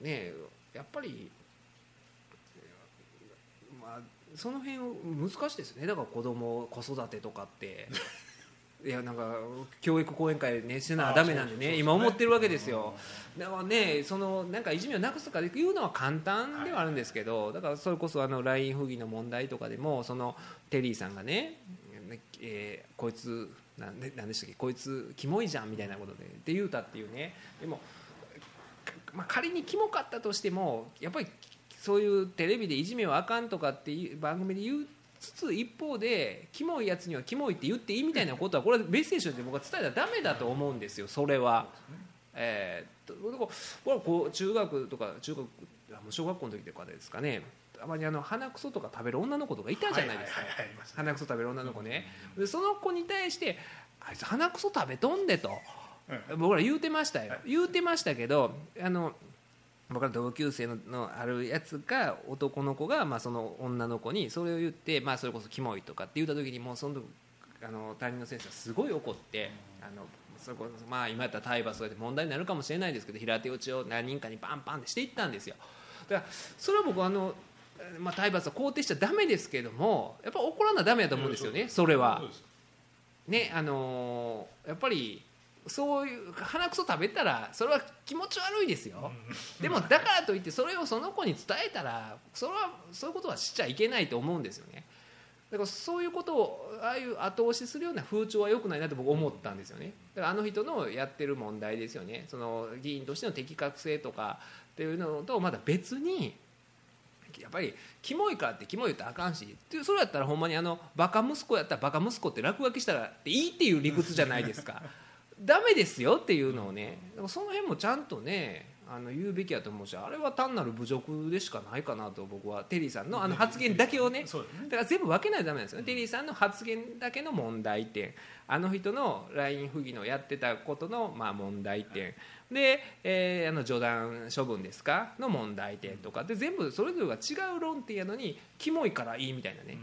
[0.00, 0.32] ね
[0.74, 1.30] やっぱり
[3.80, 5.86] まあその辺難しいですよね。
[5.86, 7.88] だから子供子育てとかって。
[8.84, 9.34] いやなんか
[9.80, 12.94] 教育講演会ねしてなダメなんでね今思ってるわけですよ。
[13.36, 20.36] だからねそのなんかいじめをなくすとかいうのは簡単ではあるんですけど、だからそれこそあの LINE 不義の問題とかでもその
[20.70, 21.60] テリーさんがね、
[22.40, 27.34] えー、こいつなんでなんでしたっけこいつキモいじゃんみたいなことでって言うたっていうね。
[27.60, 27.80] でも、
[29.12, 31.26] まあ、仮にキモかったとしてもやっぱり
[31.86, 34.86] そういうテレビでいじめはあかんとかっていう番組で言う
[35.20, 41.06] つつ一方でキモいやつにはキモいって言っていいみたいなことはこれはメッセージとして僕は伝えたらダメだと思うんですよ。
[41.06, 41.68] それは。
[42.34, 43.48] えー、こ
[43.86, 45.46] れはこう中学とか中学
[46.10, 47.42] 小学校の時とかですかね。
[47.78, 50.40] たまにあの鼻くそとか食べる女の子とかいたじゃないですか、
[50.96, 53.58] 鼻くそ食べる女の子ね、でその子に対して
[54.00, 55.50] あいつ鼻くそ食べとんでと、
[56.38, 59.14] 僕ら言うてましたよ、言うてましたけどあの
[59.90, 67.02] 僕ら同級生ののあるやつが男の子が、まあ、その女の子にそれを言って、まあ、それこそキモいとかって言った時にもうその
[67.62, 70.02] あの担任の先生はすごい怒ってあの
[70.38, 75.54] そこまあ今やったら体罰で問題になるかもしれないですけど平手打ちを何人かにバンバンってしていったんですよ
[76.08, 77.34] だからそれは僕あの、
[77.98, 82.22] まあ、体罰は肯定しちゃだめですけどもやっぱ怒らなだめやと思うんですよねそれは。
[83.28, 85.22] ねあのやっぱり
[85.66, 89.10] そういう鼻くそ食べたらそれは気持ち悪いですよ。
[89.60, 94.84] でもだからといってそれをその子に伝えたらそれはそういうことはしちゃいけないと思うんですよね。
[95.50, 99.92] だからそういうことをああいう後押しするような風潮は良くないなと僕思ったんですよね。
[100.14, 102.26] だからあの人のやってる問題ですよね。
[102.28, 104.38] その議員としての適格性とか
[104.72, 106.36] っていうのとまだ別に
[107.40, 114.82] やっぱりキモいからってキモい言ったらあかんしそれやったらほんまにあのバカ息子やったらバカ息子って落書きしたらいいっていう理屈じゃないですか
[115.40, 124.24] ダメですよっていうのをねその辺もちゃんとねあの言うべきやと思うしあれは単なる侮辱でしかないかなと僕はテリーさんのあの発言だけをね
[124.68, 128.14] だから全部分けないとダメなんですよ、テリーさんの発言だけの問題点。
[128.48, 132.14] あの人の LINE 不義のやってたことのまあ問題点。
[132.50, 136.22] で、えー、あの序断処分ですかの問題点とか。
[136.22, 139.78] で全部それぞれが違う論点やのにキモいからいいみたいなね、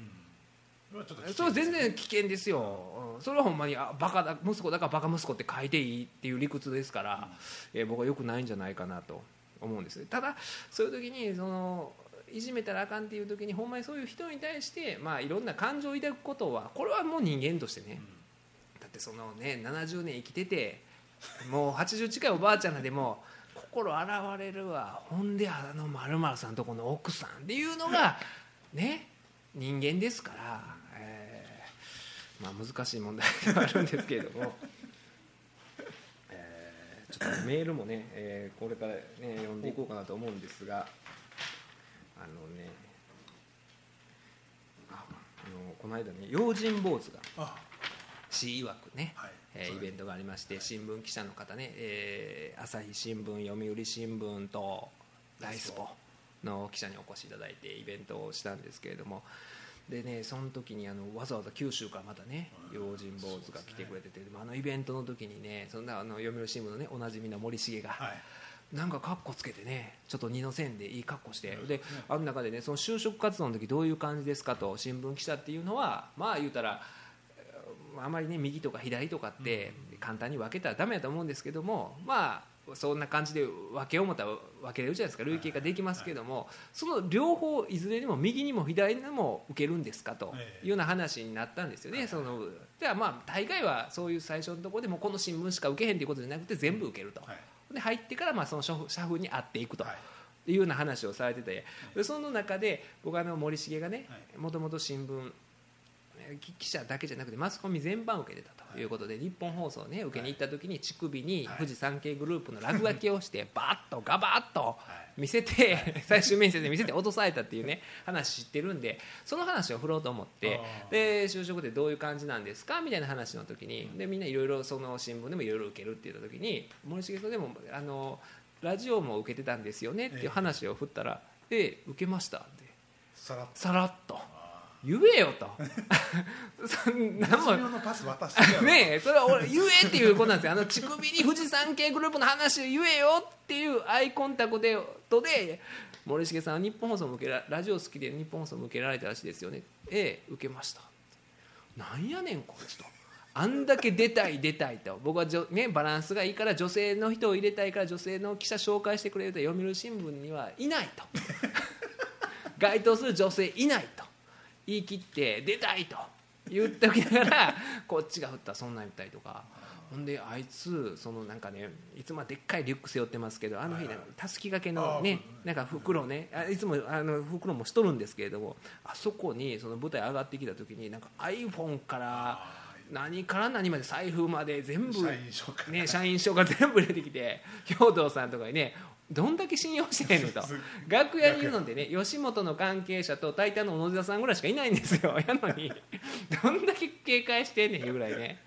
[1.36, 7.28] それ全然危険ですよ、それはほんまにあバカだ息子だからバカ息子って書いていいっていう理屈ですから、
[7.74, 9.22] えー、僕はよくないんじゃないかなと
[9.62, 10.36] 思うんですただ
[10.70, 11.94] そういう時にその
[12.32, 18.02] いじめたらあかんっていう時にほんまにそういう人に対して、まあ、いろんな感情を抱くことはこれはもう人間としてね、
[18.80, 20.82] だってそのね70年生きてて
[21.52, 25.02] もう80近いおばあちゃんでも心洗われるわ。
[25.10, 28.18] ほんであのまるさんとこの奥さんっていうのが
[28.74, 29.08] ね
[29.54, 30.73] 人間ですから
[32.42, 34.56] まあ、難しい問題ではあるんですけれども、
[36.30, 39.02] えー、ちょっとメールもね、えー、これから、ね、
[39.38, 40.88] 読んでいこうかなと思うんですが。
[42.24, 42.70] あのね
[44.90, 45.04] あ
[45.50, 47.54] のこの間ね用心坊主が
[48.30, 49.32] 市曰くね、はい。
[49.56, 54.90] えー、イベントがありまして新聞記者の方ね、えー、朝日新聞読売新聞と
[55.40, 55.88] ライスポ
[56.44, 59.22] の記者にお越しいただいてイベントをしたんですけれども
[59.90, 68.14] でねその時にあのわざわざ九州からまたね用心坊主が来てくれてて、ね、あのイベントの時にねそんなあの読売新聞のねおなじみの森重が、は
[68.74, 76.82] い、なんかかっこつけてねちょっと二の線でいい格好して、であの中でねその就職活動の時どういう感じですかと新聞記者っていうのはまあ言うたら
[78.02, 84.30] あまりね右とか左とかって簡単に分けたらダメだと思うんですけどもまあそんな感じで分けよう思ったら
[84.62, 85.24] 分けれるじゃないですか。
[85.24, 92.08] 累計ができますけどもその両方いずれにも右にも左にも受けるんですかというような話になったんですよね。
[92.08, 92.40] その
[92.80, 97.22] ではまあ大概はそういう最初のところでもこの新聞しか受けへんということじゃなくて全部受けると。
[97.74, 99.84] で入ってからまあその社風に合っていくと。
[99.84, 99.88] い。
[100.52, 101.66] うような話をされてて。
[102.04, 105.32] その中で僕はあの森重がねもともと新聞
[106.58, 114.78] 記者だけじゃなくてマスコミ全般受けてたということで、日本放送ね受けに行った時に乳首に富士山系グループの落書きをしてバッとガバッと
[115.18, 128.20] 見せて、 最終面接で見せて落とされたっていうね話知ってるんでその話を振ろうと思ってで就職でどういう感じなんですかみたいな話の時にでみんないろいろその新聞でもいろいろ受けるって言った時に森重さんでもあの
[128.62, 131.22] ラジオも受けてたんですよねっていう話を振ったら
[131.52, 132.64] 「ええ受けました」って。
[133.54, 134.33] さらっと。
[134.86, 135.50] 言えよと。
[138.62, 140.52] ねそれは俺言えっていうことなんですよ。
[140.52, 144.60] あの乳首に富士山系グループの話を言えよっていうアイコンタク
[145.10, 145.62] トで
[146.06, 149.64] 森重さんは日本放送向けラジオ好きで日本放送向けられたらしいですよね。
[149.90, 150.82] ええ受けました。
[151.78, 152.84] なんやねんこいつと
[153.36, 155.00] あんだけ出たい出たいと。
[155.04, 161.04] 僕はじょ、ね、バランスがいいから女性の人を入れたいから女性の記者紹介してくれると読売新聞にはいないと。
[162.60, 164.03] 該当する女性いないと
[164.66, 165.98] 言い切って出たいと
[166.50, 167.56] 言っておきながら
[167.88, 169.44] こっちが振ったらそんなん言ったりとか。
[169.92, 182.44] ほんであいつそのなんかねいつもでっかいリュック背負ってますけどあの日ねたすき掛けのねなんか袋ねあいつもあの袋もしとるんですけれどもあそこにその舞台上がってきた時になんか iPhone から
[182.92, 188.74] 何から何まで財布まで全部社員証からね、社員証が全部出てきて兵藤さんとかにね
[189.12, 190.42] どんだけ信用してんのと。
[190.88, 195.18] 楽屋にいるのでね吉本の関係者とタイタンの小野寺さんぐらいしかいないんですよ。
[195.28, 195.72] やのに。
[196.42, 198.42] どんだけ警戒してんねんいうぐらいね。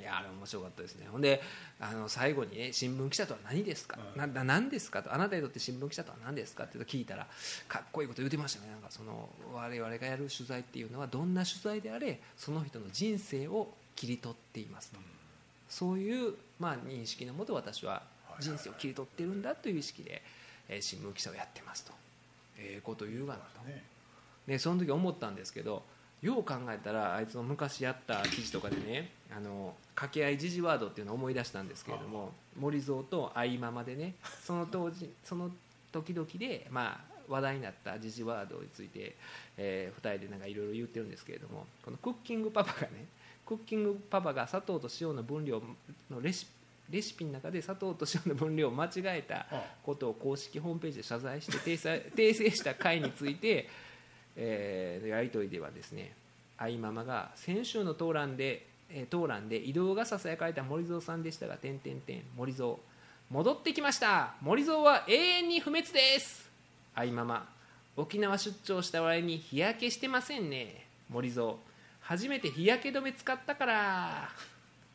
[0.00, 1.06] いやあれ面白かったですね。
[1.10, 1.40] ほんで
[1.78, 4.20] あの最後にね新聞記者とは何ですか、うん。
[4.20, 5.14] なな何ですかと。
[5.14, 7.28] あなたにとって新聞記者とは何ですかって聞いたら
[7.68, 8.70] かっこいいこと言ってましたね。
[8.70, 14.98] なんかその我々がやる取材っていうのはどんな取材であれその人の人生を切り取っていますと、
[15.68, 18.02] そういう、まあ、認識のもと私は
[18.42, 20.22] 人生を切り取ってるんだという意識で、
[20.68, 21.92] えー新聞記者をやってますと。
[22.58, 23.82] ええこと言うがなと、ね。
[24.46, 25.82] でその時思ったんですけど
[26.22, 34.14] よう考えたらあいつの昔やった記事とかでねあの掛け合い時事ワードっていうのを思い出したんですけれども森蔵と相ママでね
[34.44, 35.50] その当時 その
[35.90, 39.14] 時々で、まあ、話題になった時事ワードについて、
[39.58, 43.04] え2人でなんかいろいろ言ってるんですけれどもこのクッキングパパがね
[43.44, 45.62] クッキングパパが砂糖と塩の分量
[46.10, 46.46] のレシ
[46.92, 49.46] レシピの中で砂糖と塩の分量を間違えた
[49.82, 53.68] ことを公式ホームページで謝罪して訂正 訂正した回について、
[54.36, 56.14] えーやり取りではですね
[56.58, 62.76] 愛ママが先週の討論で、えー討論で移動がささやかれた森蔵さんでしたが点点点森蔵
[63.30, 64.34] 戻ってきました。
[64.42, 66.50] 森蔵は永遠に不滅です。
[66.94, 67.48] 愛ママ
[67.96, 70.86] 沖縄出張した割に日焼けしてませんね。
[71.08, 71.54] 森蔵
[72.00, 74.28] 初めて日焼け止め使ったから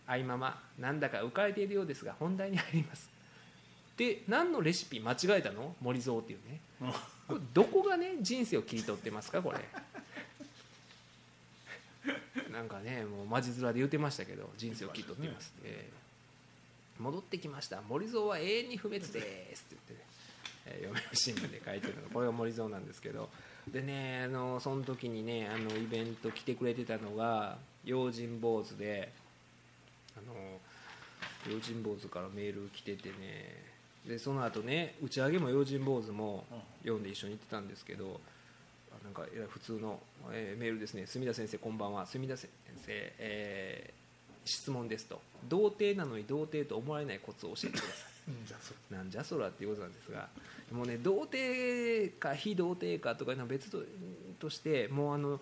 [0.07, 3.09] 愛ママなんだか浮かれているようですが本題に入ります。
[3.97, 5.75] で何のレシピ間違えたの？
[5.81, 6.61] 森蔵っていうね。
[7.27, 9.41] これどこがね人生を切り取ってますか？
[9.41, 9.59] これ。
[12.51, 17.79] なんかねもうマジ面で言ってましたけど人生を切り取ってます、えー戻ってきました。
[17.87, 19.99] 森蔵は永遠に不滅ですって言ってね、
[20.65, 22.01] えー読売新聞で書いてるの。
[22.03, 23.29] がこれが森蔵なんですけど。
[23.71, 29.11] でねあのその時にねあのイベント来てくれてたのが用心坊主で
[30.18, 30.59] あの
[31.53, 33.78] 用心坊主からメール来ててね。
[34.07, 36.45] でその後ね打ち上げも用心坊主も
[36.82, 38.22] 読んで一緒に行ってたんですけど
[38.89, 39.99] あなんかえらい普通の、
[40.32, 41.05] えーメールですね。
[41.05, 42.05] 墨田先生こんばんは。
[42.05, 43.97] 墨田先生、えー
[44.47, 45.20] 質問ですと。
[45.49, 48.32] 童貞なのに童貞と思われないコツを教えてください。
[48.32, 48.97] うんじゃあそれ。
[48.97, 50.30] なんじゃそらっていうことなんですが
[50.72, 53.84] もうね童貞か非童貞かとかいうのは別と
[54.39, 55.41] としてもうあの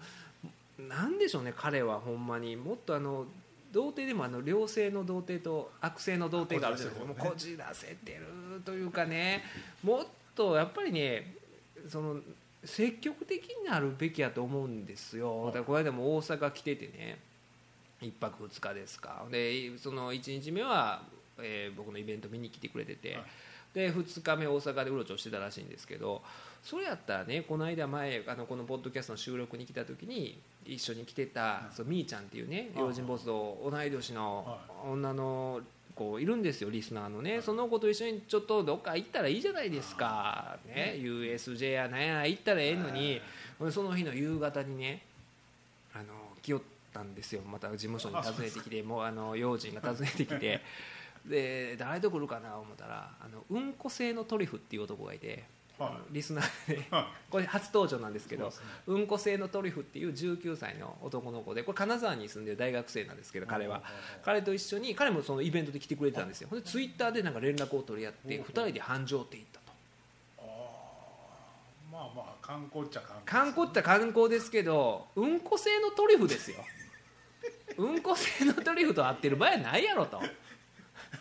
[0.79, 2.55] なんでしょうね彼はほんまに。
[2.55, 3.27] もっとあの
[3.75, 7.07] 童貞でもあの良性の童貞と悪性の童貞があるじゃないですか。
[7.07, 9.43] もうここじらせてるというかね
[9.83, 11.35] もっとやっぱりね
[11.89, 12.21] その
[12.63, 15.47] 積極的になるべきやと思うんですよ。
[15.47, 17.19] だからこの間も大阪来ててね
[18.01, 19.25] 1泊2日ですか。
[19.29, 21.03] でその1日目は、
[21.37, 23.23] えー僕のイベント見に来てくれてて、はい
[23.75, 26.23] で2日目大阪でうろちょろしてたらしいんですけど
[26.63, 34.57] それやったらねこの間前あのこのポッドキャストの収録に来た時に一緒に来てた、そうみーちゃんっていうねあ用心ボスと同い年のは
[34.89, 35.59] 女の
[35.93, 43.21] 子いるんですよリスナーのね、その子と一緒にちょっとどっか行ったらいいじゃないですか、ね、USJ やなんや行ったらええのに、
[43.69, 45.03] その日の夕方にね
[45.93, 46.05] あの
[46.41, 46.61] 来よっ
[46.93, 47.41] たんですよ。
[47.45, 50.61] また事務所に訪ねてきてもうあの用心が訪ねてきて
[51.29, 52.57] で誰と来るかな？
[52.57, 55.43] 思ったらあのうんこ性のトリュフっていう男がいて、
[55.79, 56.13] はい。
[56.13, 56.87] リスナーで。
[56.91, 59.01] はこれ初登場なんですけどそうね。
[59.01, 63.81] うんこ性のトリュフっていう19歳の男の子でこれ金沢に住んでる大学生なんですけど彼は。
[64.23, 66.47] 彼と一緒に彼もそのイベントで来てくれてたんですよ。
[66.49, 69.65] ほんでツイッターでなんか連絡を取り合っておう2人で繁盛って行ったと。
[70.39, 71.91] あー。
[71.91, 76.57] まあまあ観光っちゃ観光観光って観光ですけどうんこ性のトリュフですよ。
[77.77, 80.21] うんこ性のトリュフと合ってる場合はないやろと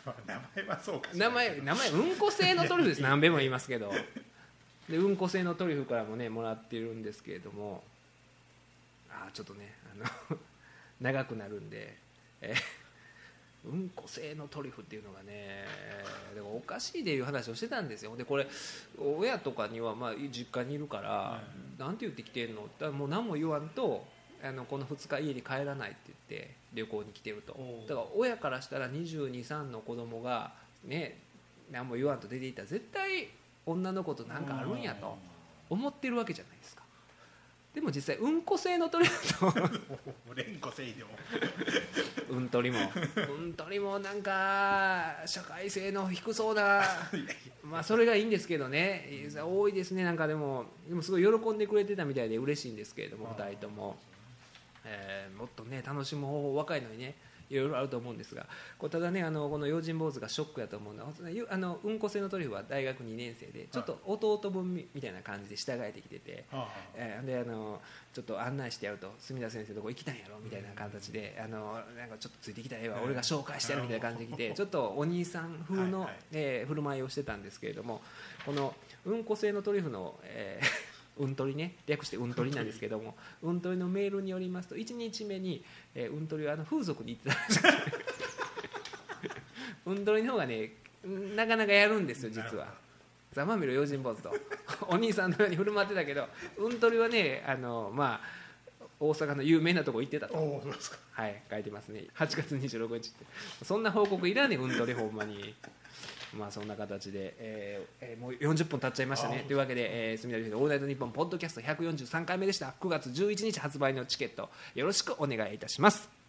[0.27, 3.03] 名前はそうか名前名前うんこ性のトリュフです。
[3.03, 3.93] 何べも言いますけど。
[4.89, 7.83] でうんこ性のトリュフからもねもらってるんですけれども。
[9.11, 10.39] あーちょっとねあの
[11.01, 11.97] 長くなるんで、
[12.41, 12.85] えー
[13.67, 15.65] うんこ性のトリュフっていうのがね
[16.35, 18.15] でもおかしいでいう話をしてたんですよ。
[18.15, 18.47] でこれ
[18.99, 21.43] 親とかにはまあ実家にいるから、は
[21.79, 22.63] いなんて言ってきてんの？
[22.63, 24.07] って言ったらもう何も言わんと
[24.45, 27.57] あのこの2日家に帰らないって言って旅行に来てると。
[27.89, 30.53] だから親からしたら2 2 3の子供が
[30.85, 31.19] ね
[31.73, 33.29] 何も言わんと出ていったら絶対
[33.65, 35.17] 女の子と何かあるんやと
[35.71, 36.85] 思ってるわけじゃないですか。
[37.75, 39.47] でも実際うんこ性のトリュフと
[42.31, 42.79] うんとりも。
[43.41, 46.83] うんとりもなんか社会性の低そうな。
[47.65, 49.27] まあそれがいいんですけどね。
[49.43, 50.05] 多いですね。
[50.05, 53.97] なんかでもでもすごい喜んでくれてたみたいで嬉しいんですけれどもあー2人とも
[54.85, 57.15] えーもっとね楽しむ方法若いのにね
[57.51, 58.47] いろいろあると思うんですが
[58.79, 66.71] こうただねあのこの用心坊主がショックやと思うのはゆあのうんこ性のトリュフは大学2年生でちょっと弟分みみたいな感じで従えてきてて、はあはあ。
[66.95, 67.83] えーであの
[68.15, 70.39] ちょっと案内してやると住田先生どこ行きたんやろ？
[70.43, 76.17] みたいな形で、あのなんかちょっとついてきたらええわ、うん俺が紹介してやるみたいな感じで来てちょっとお兄さん風の、はいはい。
[76.33, 78.01] えー振る舞いをしてたんですけれども
[78.47, 78.73] この
[79.05, 87.95] うんこ性のトリュフの、えーうんとりね略してうんとりなんですけどもうんとりのメールによりますと1日目に、えーうんとりはあの風俗に行ってたらしくて
[89.87, 90.73] うんとりの方がね
[91.37, 92.67] なかなかやるんですよ実は。
[93.33, 94.33] ざまみろ用心坊主と。
[94.89, 98.45] お兄さんのように振る舞ってたけどうんとりはねあのまあ
[99.01, 100.35] 大阪の有名なとこ行ってたと。
[101.13, 102.05] はい書いてますね。
[102.17, 103.25] 8月26日って。
[103.65, 105.55] そんな報告いらねえうんとりほんまに
[106.35, 109.43] まあそんな形で、えーえーもう40分経っちゃいましたね。
[109.45, 112.75] あというわけで、えー、住田理のオールナイトニッポン」ポッドキャスト143回目でした。
[112.81, 116.24] 9月11日発売のチケットよろしくお願いいたします